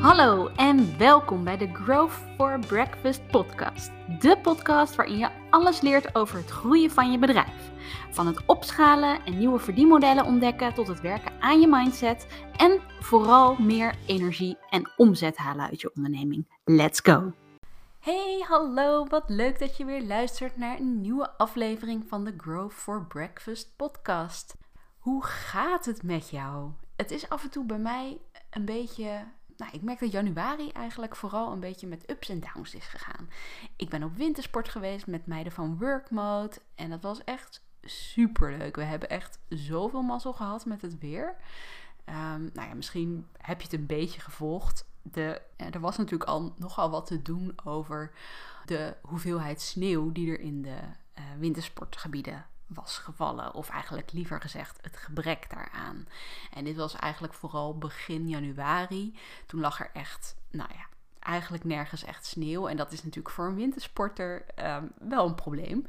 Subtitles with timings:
[0.00, 3.90] Hallo en welkom bij de Growth for Breakfast podcast.
[4.20, 7.70] De podcast waarin je alles leert over het groeien van je bedrijf.
[8.10, 12.26] Van het opschalen en nieuwe verdienmodellen ontdekken tot het werken aan je mindset
[12.56, 16.46] en vooral meer energie en omzet halen uit je onderneming.
[16.64, 17.32] Let's go!
[18.00, 22.72] Hey, hallo, wat leuk dat je weer luistert naar een nieuwe aflevering van de Growth
[22.72, 24.54] for Breakfast podcast.
[24.98, 26.70] Hoe gaat het met jou?
[26.96, 28.20] Het is af en toe bij mij
[28.50, 29.24] een beetje
[29.58, 33.28] nou, ik merk dat januari eigenlijk vooral een beetje met ups en downs is gegaan.
[33.76, 36.56] Ik ben op wintersport geweest met meiden van Workmode.
[36.74, 38.76] En dat was echt super leuk.
[38.76, 41.36] We hebben echt zoveel mazzel gehad met het weer.
[42.06, 44.88] Um, nou ja, misschien heb je het een beetje gevolgd.
[45.02, 48.12] De, er was natuurlijk al nogal wat te doen over
[48.64, 50.78] de hoeveelheid sneeuw die er in de
[51.18, 53.54] uh, wintersportgebieden was gevallen.
[53.54, 56.08] Of eigenlijk liever gezegd het gebrek daaraan.
[56.54, 59.18] En dit was eigenlijk vooral begin januari.
[59.46, 60.86] Toen lag er echt, nou ja,
[61.18, 62.68] eigenlijk nergens echt sneeuw.
[62.68, 65.86] En dat is natuurlijk voor een wintersporter ehm, wel een probleem.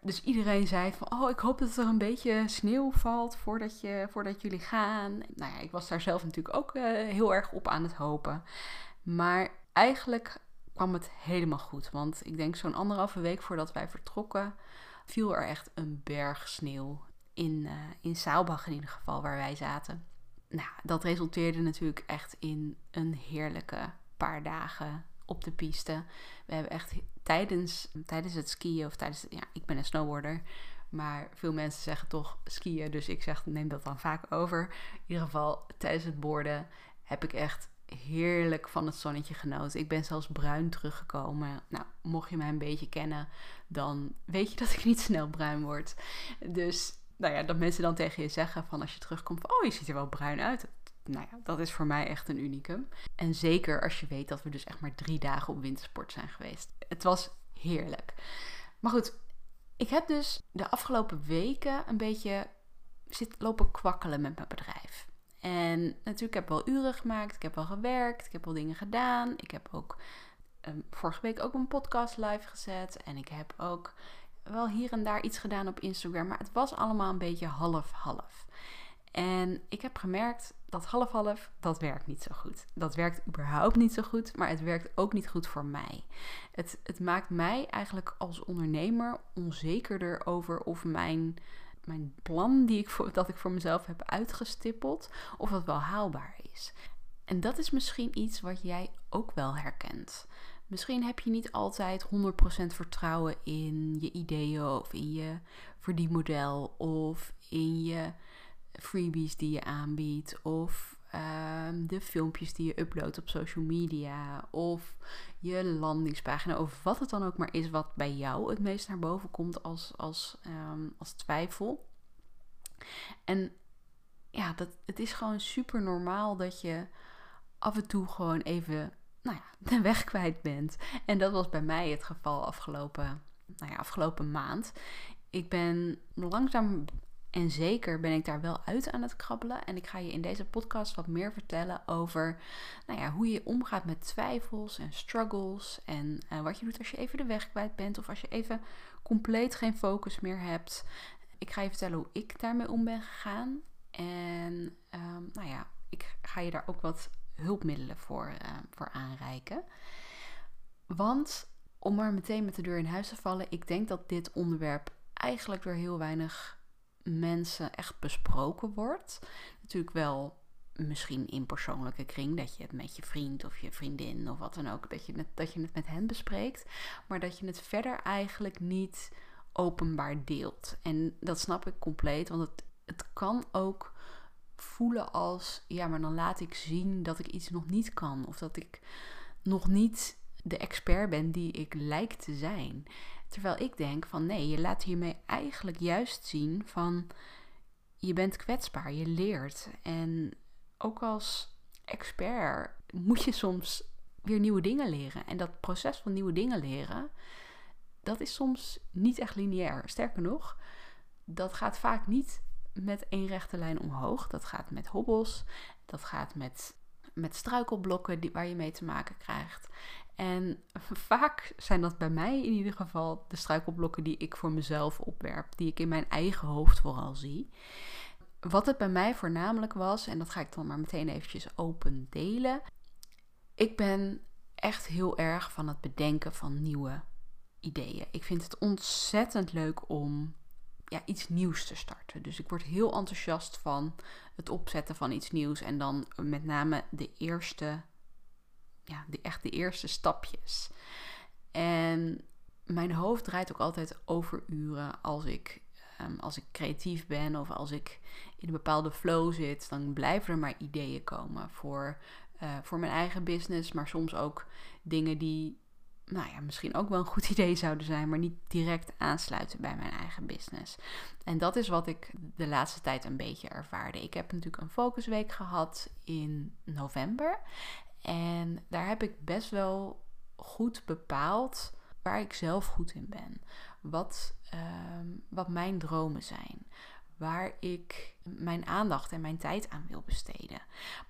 [0.00, 4.06] Dus iedereen zei van, oh, ik hoop dat er een beetje sneeuw valt voordat, je,
[4.10, 5.22] voordat jullie gaan.
[5.34, 8.42] Nou ja, ik was daar zelf natuurlijk ook uh, heel erg op aan het hopen.
[9.02, 10.40] Maar eigenlijk
[10.74, 11.90] kwam het helemaal goed.
[11.90, 14.54] Want ik denk zo'n anderhalve week voordat wij vertrokken,
[15.04, 19.56] viel er echt een berg sneeuw in, uh, in Saalbach in ieder geval, waar wij
[19.56, 20.04] zaten.
[20.48, 26.04] Nou, dat resulteerde natuurlijk echt in een heerlijke paar dagen op de piste.
[26.46, 29.26] We hebben echt tijdens, tijdens het skiën of tijdens...
[29.28, 30.42] Ja, ik ben een snowboarder,
[30.88, 32.90] maar veel mensen zeggen toch skiën.
[32.90, 34.62] Dus ik zeg, neem dat dan vaak over.
[34.92, 36.68] In ieder geval, tijdens het borden
[37.02, 39.80] heb ik echt heerlijk van het zonnetje genoten.
[39.80, 41.60] Ik ben zelfs bruin teruggekomen.
[41.68, 43.28] Nou, mocht je mij een beetje kennen,
[43.66, 45.94] dan weet je dat ik niet snel bruin word.
[46.46, 49.64] Dus, nou ja, dat mensen dan tegen je zeggen van als je terugkomt van, oh,
[49.64, 50.66] je ziet er wel bruin uit.
[51.04, 52.88] Nou ja, dat is voor mij echt een unicum.
[53.14, 56.28] En zeker als je weet dat we dus echt maar drie dagen op wintersport zijn
[56.28, 56.72] geweest.
[56.88, 58.14] Het was heerlijk.
[58.80, 59.14] Maar goed,
[59.76, 62.46] ik heb dus de afgelopen weken een beetje
[63.08, 65.06] zit lopen kwakkelen met mijn bedrijf.
[65.44, 68.74] En natuurlijk heb ik wel uren gemaakt, ik heb wel gewerkt, ik heb wel dingen
[68.74, 69.34] gedaan.
[69.36, 69.96] Ik heb ook
[70.68, 73.02] um, vorige week ook een podcast live gezet.
[73.02, 73.94] En ik heb ook
[74.42, 76.26] wel hier en daar iets gedaan op Instagram.
[76.26, 78.46] Maar het was allemaal een beetje half-half.
[79.10, 82.64] En ik heb gemerkt dat half-half, dat werkt niet zo goed.
[82.74, 86.04] Dat werkt überhaupt niet zo goed, maar het werkt ook niet goed voor mij.
[86.52, 91.36] Het, het maakt mij eigenlijk als ondernemer onzekerder over of mijn
[91.86, 96.36] mijn plan die ik voor, dat ik voor mezelf heb uitgestippeld, of dat wel haalbaar
[96.52, 96.72] is.
[97.24, 100.26] En dat is misschien iets wat jij ook wel herkent.
[100.66, 102.06] Misschien heb je niet altijd 100%
[102.66, 105.38] vertrouwen in je ideeën of in je
[105.78, 108.12] verdienmodel of in je
[108.72, 114.96] freebies die je aanbiedt of Ehm, de filmpjes die je uploadt op social media of
[115.44, 118.98] je landingspagina of wat het dan ook maar is wat bij jou het meest naar
[118.98, 121.88] boven komt als, als, um, als twijfel.
[123.24, 123.52] En
[124.30, 126.86] ja, dat, het is gewoon super normaal dat je
[127.58, 130.76] af en toe gewoon even nou ja, de weg kwijt bent.
[131.04, 133.22] En dat was bij mij het geval afgelopen,
[133.56, 134.72] nou ja, afgelopen maand.
[135.30, 136.84] Ik ben langzaam
[137.34, 139.64] en zeker ben ik daar wel uit aan het krabbelen.
[139.64, 142.40] En ik ga je in deze podcast wat meer vertellen over
[142.86, 145.80] nou ja, hoe je omgaat met twijfels en struggles.
[145.84, 148.28] En uh, wat je doet als je even de weg kwijt bent of als je
[148.28, 148.60] even
[149.02, 150.84] compleet geen focus meer hebt.
[151.38, 153.60] Ik ga je vertellen hoe ik daarmee om ben gegaan.
[153.90, 159.64] En um, nou ja, ik ga je daar ook wat hulpmiddelen voor, uh, voor aanreiken.
[160.86, 164.30] Want om maar meteen met de deur in huis te vallen, ik denk dat dit
[164.32, 166.62] onderwerp eigenlijk door heel weinig
[167.04, 169.18] mensen echt besproken wordt.
[169.60, 170.42] Natuurlijk wel
[170.76, 174.54] misschien in persoonlijke kring, dat je het met je vriend of je vriendin of wat
[174.54, 176.64] dan ook, dat je het, dat je het met hen bespreekt,
[177.06, 179.12] maar dat je het verder eigenlijk niet
[179.52, 180.76] openbaar deelt.
[180.82, 183.92] En dat snap ik compleet, want het, het kan ook
[184.56, 188.38] voelen als, ja, maar dan laat ik zien dat ik iets nog niet kan of
[188.38, 188.80] dat ik
[189.42, 192.84] nog niet de expert ben die ik lijk te zijn.
[193.34, 197.06] Terwijl ik denk van nee, je laat hiermee eigenlijk juist zien van
[197.96, 199.68] je bent kwetsbaar, je leert.
[199.82, 200.34] En
[200.78, 203.84] ook als expert moet je soms
[204.22, 205.26] weer nieuwe dingen leren.
[205.26, 207.10] En dat proces van nieuwe dingen leren,
[208.02, 209.82] dat is soms niet echt lineair.
[209.86, 210.58] Sterker nog,
[211.24, 212.42] dat gaat vaak niet
[212.72, 214.26] met één rechte lijn omhoog.
[214.26, 215.44] Dat gaat met hobbels,
[215.86, 216.74] dat gaat met,
[217.14, 219.68] met struikelblokken die, waar je mee te maken krijgt.
[220.14, 220.62] En
[220.92, 225.56] vaak zijn dat bij mij in ieder geval de struikelblokken die ik voor mezelf opwerp,
[225.56, 227.50] die ik in mijn eigen hoofd vooral zie.
[228.40, 232.06] wat het bij mij voornamelijk was, en dat ga ik dan maar meteen eventjes open
[232.10, 232.62] delen.
[233.54, 234.20] Ik ben
[234.54, 237.02] echt heel erg van het bedenken van nieuwe
[237.60, 238.06] ideeën.
[238.10, 240.34] Ik vind het ontzettend leuk om
[240.84, 242.22] ja, iets nieuws te starten.
[242.22, 243.94] Dus ik word heel enthousiast van
[244.34, 247.80] het opzetten van iets nieuws en dan met name de eerste,
[248.84, 250.70] ja, de, echt de eerste stapjes.
[251.50, 252.20] En
[252.64, 255.62] mijn hoofd draait ook altijd over uren als ik,
[256.00, 258.00] um, als ik creatief ben of als ik
[258.36, 259.68] in een bepaalde flow zit.
[259.68, 261.98] Dan blijven er maar ideeën komen voor,
[262.42, 264.46] uh, voor mijn eigen business, maar soms ook
[264.82, 265.62] dingen die
[266.06, 269.76] nou ja, misschien ook wel een goed idee zouden zijn, maar niet direct aansluiten bij
[269.76, 270.76] mijn eigen business.
[271.24, 274.02] En dat is wat ik de laatste tijd een beetje ervaarde.
[274.02, 277.40] Ik heb natuurlijk een focusweek gehad in november.
[278.04, 280.04] En daar heb ik best wel
[280.36, 281.72] goed bepaald
[282.02, 283.42] waar ik zelf goed in ben.
[283.80, 286.66] Wat, ehm, wat mijn dromen zijn.
[287.16, 290.60] Waar ik mijn aandacht en mijn tijd aan wil besteden.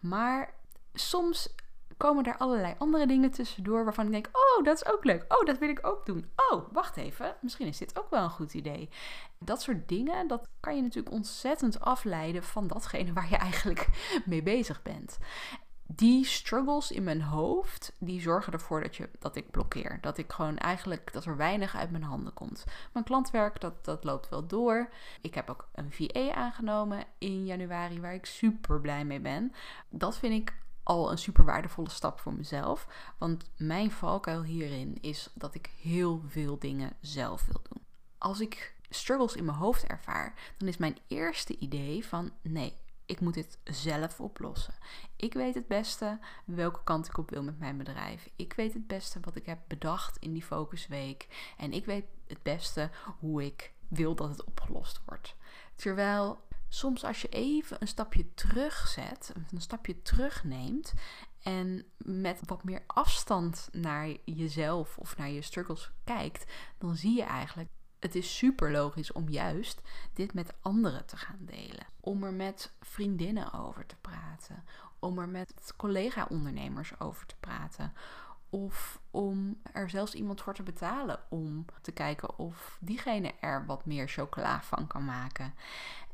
[0.00, 0.54] Maar
[0.92, 1.54] soms
[1.96, 5.24] komen er allerlei andere dingen tussendoor waarvan ik denk: oh, dat is ook leuk.
[5.28, 6.30] Oh, dat wil ik ook doen.
[6.50, 7.36] Oh, wacht even.
[7.40, 8.88] Misschien is dit ook wel een goed idee.
[9.38, 13.88] Dat soort dingen, dat kan je natuurlijk ontzettend afleiden van datgene waar je eigenlijk
[14.24, 15.18] mee bezig bent.
[15.86, 19.98] Die struggles in mijn hoofd, die zorgen ervoor dat, je, dat ik blokkeer.
[20.00, 22.64] Dat ik gewoon eigenlijk, dat er weinig uit mijn handen komt.
[22.92, 24.90] Mijn klantwerk, dat, dat loopt wel door.
[25.20, 29.52] Ik heb ook een VA aangenomen in januari, waar ik super blij mee ben.
[29.88, 32.86] Dat vind ik al een super waardevolle stap voor mezelf.
[33.18, 37.82] Want mijn valkuil hierin is dat ik heel veel dingen zelf wil doen.
[38.18, 43.20] Als ik struggles in mijn hoofd ervaar, dan is mijn eerste idee van nee, ik
[43.20, 44.74] moet dit zelf oplossen.
[45.16, 48.28] Ik weet het beste welke kant ik op wil met mijn bedrijf.
[48.36, 51.52] Ik weet het beste wat ik heb bedacht in die focusweek.
[51.56, 55.36] En ik weet het beste hoe ik wil dat het opgelost wordt.
[55.74, 60.92] Terwijl soms als je even een stapje terugzet, een stapje terugneemt
[61.42, 67.22] en met wat meer afstand naar jezelf of naar je struggles kijkt, dan zie je
[67.22, 67.70] eigenlijk
[68.04, 69.80] het is super logisch om juist
[70.12, 71.86] dit met anderen te gaan delen.
[72.00, 74.64] Om er met vriendinnen over te praten.
[74.98, 77.92] Om er met collega-ondernemers over te praten.
[78.50, 83.86] Of om er zelfs iemand voor te betalen om te kijken of diegene er wat
[83.86, 85.54] meer chocola van kan maken.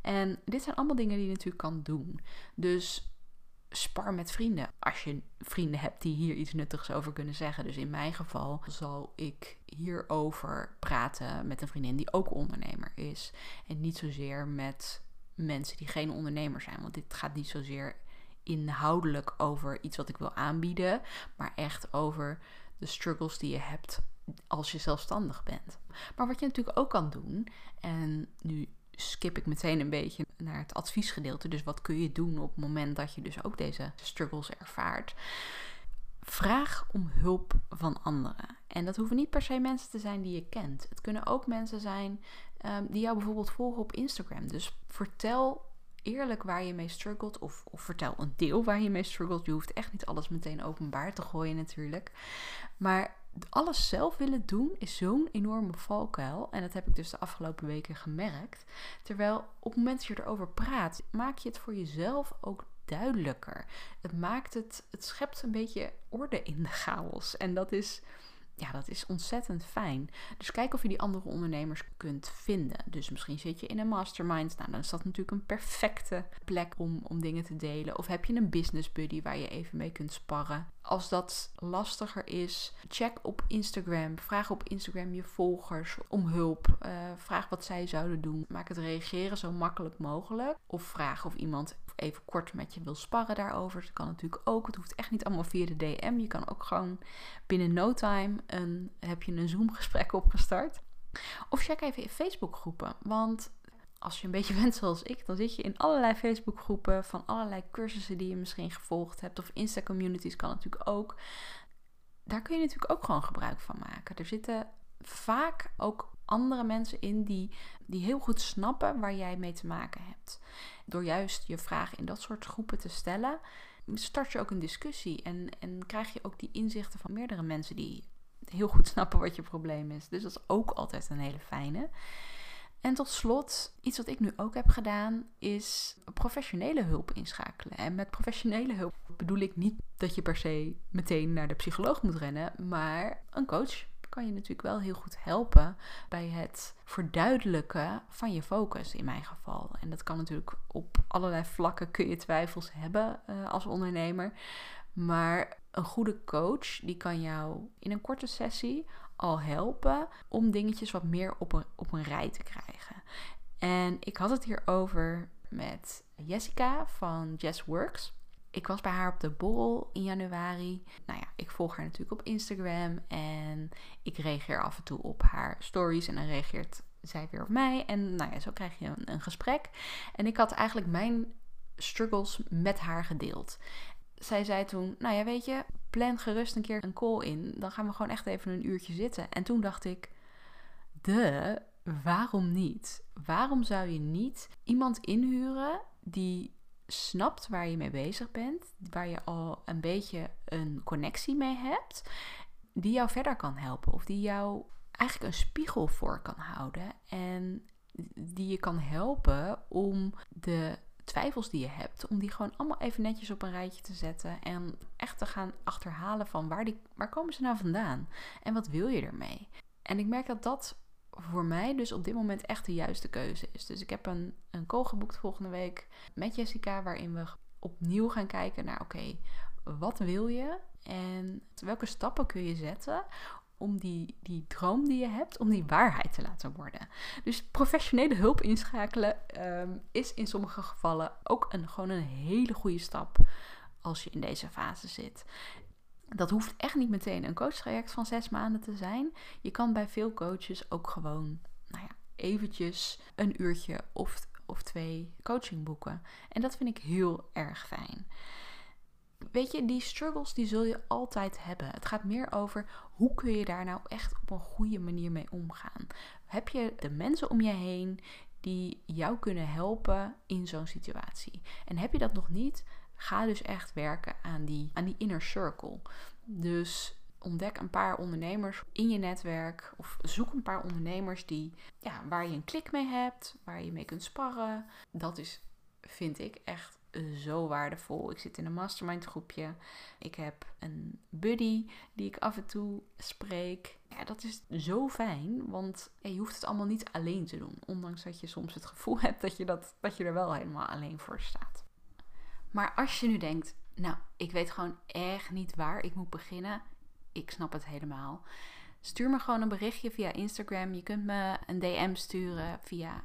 [0.00, 2.20] En dit zijn allemaal dingen die je natuurlijk kan doen.
[2.54, 3.10] Dus
[3.70, 4.70] spar met vrienden.
[4.78, 7.64] Als je vrienden hebt die hier iets nuttigs over kunnen zeggen.
[7.64, 13.32] Dus in mijn geval zal ik hierover praten met een vriendin die ook ondernemer is.
[13.66, 15.02] En niet zozeer met
[15.34, 16.80] mensen die geen ondernemer zijn.
[16.80, 17.96] Want dit gaat niet zozeer
[18.42, 21.00] inhoudelijk over iets wat ik wil aanbieden.
[21.36, 22.38] Maar echt over
[22.78, 24.02] de struggles die je hebt
[24.46, 25.78] als je zelfstandig bent.
[26.16, 27.48] Maar wat je natuurlijk ook kan doen.
[27.80, 28.68] En nu
[29.00, 31.48] skip ik meteen een beetje naar het adviesgedeelte.
[31.48, 35.14] Dus wat kun je doen op het moment dat je dus ook deze struggles ervaart?
[36.22, 38.56] Vraag om hulp van anderen.
[38.66, 40.86] En dat hoeven niet per se mensen te zijn die je kent.
[40.88, 42.20] Het kunnen ook mensen zijn
[42.66, 44.48] um, die jou bijvoorbeeld volgen op Instagram.
[44.48, 45.68] Dus vertel
[46.02, 47.38] eerlijk waar je mee struggelt.
[47.38, 49.46] Of, of, vertel een deel waar je mee struggelt.
[49.46, 52.12] Je hoeft echt niet alles meteen openbaar te gooien natuurlijk.
[52.76, 53.16] Maar
[53.48, 56.48] alles zelf willen doen is zo'n enorme valkuil.
[56.50, 58.64] En dat heb ik dus de afgelopen weken gemerkt.
[59.02, 63.64] Terwijl op het moment dat je erover praat, maak je het voor jezelf ook duidelijker.
[64.00, 67.36] Het maakt het, het schept een beetje orde in de chaos.
[67.36, 68.02] En dat is
[68.60, 70.10] ja, dat is ontzettend fijn.
[70.38, 72.78] Dus kijk of je die andere ondernemers kunt vinden.
[72.86, 74.58] Dus misschien zit je in een mastermind.
[74.58, 77.98] Nou, dan is dat natuurlijk een perfecte plek om, om dingen te delen.
[77.98, 80.66] Of heb je een business buddy waar je even mee kunt sparren.
[80.82, 84.18] Als dat lastiger is, check op Instagram.
[84.18, 86.76] Vraag op Instagram je volgers om hulp.
[86.86, 88.44] Uh, vraag wat zij zouden doen.
[88.48, 90.58] Maak het reageren zo makkelijk mogelijk.
[90.66, 93.80] Of vraag of iemand even kort met je wil sparren daarover.
[93.80, 94.66] Dat kan natuurlijk ook.
[94.66, 96.18] Het hoeft echt niet allemaal via de DM.
[96.18, 96.98] Je kan ook gewoon
[97.46, 100.80] binnen no time een, heb je een Zoom gesprek opgestart.
[101.48, 102.94] Of check even in Facebook groepen.
[103.02, 103.52] Want
[103.98, 107.26] als je een beetje bent zoals ik, dan zit je in allerlei Facebook groepen van
[107.26, 109.38] allerlei cursussen die je misschien gevolgd hebt.
[109.38, 111.16] Of Insta communities kan natuurlijk ook.
[112.24, 114.16] Daar kun je natuurlijk ook gewoon gebruik van maken.
[114.16, 114.68] Er zitten
[115.00, 117.50] vaak ook andere mensen in die,
[117.86, 120.40] die heel goed snappen waar jij mee te maken hebt.
[120.90, 123.40] Door juist je vragen in dat soort groepen te stellen,
[123.94, 127.76] start je ook een discussie en, en krijg je ook die inzichten van meerdere mensen
[127.76, 128.04] die
[128.44, 130.08] heel goed snappen wat je probleem is.
[130.08, 131.88] Dus dat is ook altijd een hele fijne.
[132.80, 137.76] En tot slot, iets wat ik nu ook heb gedaan, is professionele hulp inschakelen.
[137.76, 142.02] En met professionele hulp bedoel ik niet dat je per se meteen naar de psycholoog
[142.02, 145.76] moet rennen, maar een coach kan je natuurlijk wel heel goed helpen
[146.08, 149.70] bij het verduidelijken van je focus in mijn geval.
[149.80, 154.32] En dat kan natuurlijk op allerlei vlakken kun je twijfels hebben uh, als ondernemer.
[154.92, 158.86] Maar een goede coach die kan jou in een korte sessie
[159.16, 163.02] al helpen om dingetjes wat meer op een, op een rij te krijgen.
[163.58, 168.12] En ik had het hierover met Jessica van Jess Works.
[168.50, 170.84] Ik was bij haar op de borrel in januari.
[171.06, 173.70] Nou ja, ik volg haar natuurlijk op Instagram en
[174.02, 177.84] ik reageer af en toe op haar stories en dan reageert zij weer op mij.
[177.86, 179.70] En nou ja, zo krijg je een, een gesprek.
[180.14, 181.32] En ik had eigenlijk mijn
[181.76, 183.58] struggles met haar gedeeld.
[184.14, 187.54] Zij zei toen, nou ja, weet je, plan gerust een keer een call in.
[187.56, 189.30] Dan gaan we gewoon echt even een uurtje zitten.
[189.30, 190.10] En toen dacht ik,
[191.02, 191.58] de,
[192.04, 193.02] waarom niet?
[193.24, 196.54] Waarom zou je niet iemand inhuren die
[196.90, 202.10] snapt waar je mee bezig bent, waar je al een beetje een connectie mee hebt,
[202.72, 207.68] die jou verder kan helpen of die jou eigenlijk een spiegel voor kan houden en
[208.14, 213.02] die je kan helpen om de twijfels die je hebt, om die gewoon allemaal even
[213.02, 217.08] netjes op een rijtje te zetten en echt te gaan achterhalen van waar, die, waar
[217.08, 218.08] komen ze nou vandaan
[218.42, 219.48] en wat wil je ermee.
[219.82, 220.76] En ik merk dat dat
[221.10, 223.66] voor mij dus op dit moment echt de juiste keuze is.
[223.66, 227.24] Dus ik heb een, een call geboekt volgende week met Jessica, waarin we
[227.58, 229.16] opnieuw gaan kijken naar: oké,
[229.64, 233.04] wat wil je en welke stappen kun je zetten
[233.56, 236.88] om die, die droom die je hebt, om die waarheid te laten worden.
[237.24, 242.78] Dus professionele hulp inschakelen ehm, is in sommige gevallen ook een, gewoon een hele goede
[242.78, 243.16] stap
[243.80, 245.24] als je in deze fase zit.
[246.16, 249.12] Dat hoeft echt niet meteen een coachtraject van zes maanden te zijn.
[249.40, 255.14] Je kan bij veel coaches ook gewoon, nou ja, eventjes een uurtje of, of twee
[255.22, 256.02] coaching boeken.
[256.28, 258.06] En dat vind ik heel erg fijn.
[259.32, 261.68] Weet je, die struggles die zul je altijd hebben.
[261.70, 265.30] Het gaat meer over hoe kun je daar nou echt op een goede manier mee
[265.30, 265.86] omgaan.
[266.26, 268.00] Heb je de mensen om je heen
[268.40, 271.42] die jou kunnen helpen in zo'n situatie?
[271.64, 272.64] En heb je dat nog niet?
[273.02, 275.78] Ga dus echt werken aan die, aan die inner circle.
[276.24, 279.72] Dus ontdek een paar ondernemers in je netwerk.
[279.76, 283.72] Of zoek een paar ondernemers die, ja, waar je een klik mee hebt, waar je
[283.72, 284.66] mee kunt sparren.
[284.90, 285.40] Dat is,
[285.80, 286.78] vind ik, echt
[287.24, 288.10] zo waardevol.
[288.10, 289.54] Ik zit in een mastermind groepje.
[289.98, 293.78] Ik heb een buddy die ik af en toe spreek.
[293.88, 297.58] Ja, dat is zo fijn, want je hoeft het allemaal niet alleen te doen.
[297.66, 300.66] Ondanks dat je soms het gevoel hebt dat je, dat, dat je er wel helemaal
[300.66, 301.68] alleen voor staat.
[302.50, 306.62] Maar als je nu denkt, nou, ik weet gewoon echt niet waar ik moet beginnen.
[307.12, 308.22] Ik snap het helemaal.
[308.82, 310.74] Stuur me gewoon een berichtje via Instagram.
[310.74, 313.04] Je kunt me een DM sturen via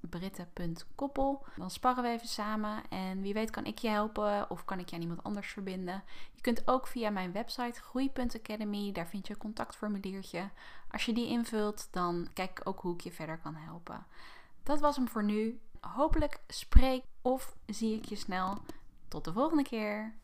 [0.00, 1.44] britte.koppel.
[1.56, 4.88] Dan sparren we even samen en wie weet kan ik je helpen of kan ik
[4.88, 6.02] je aan iemand anders verbinden.
[6.34, 10.50] Je kunt ook via mijn website groei.academy, daar vind je een contactformuliertje.
[10.90, 14.06] Als je die invult, dan kijk ik ook hoe ik je verder kan helpen.
[14.62, 15.60] Dat was hem voor nu.
[15.86, 18.58] Hopelijk spreek of zie ik je snel.
[19.08, 20.14] Tot de volgende keer.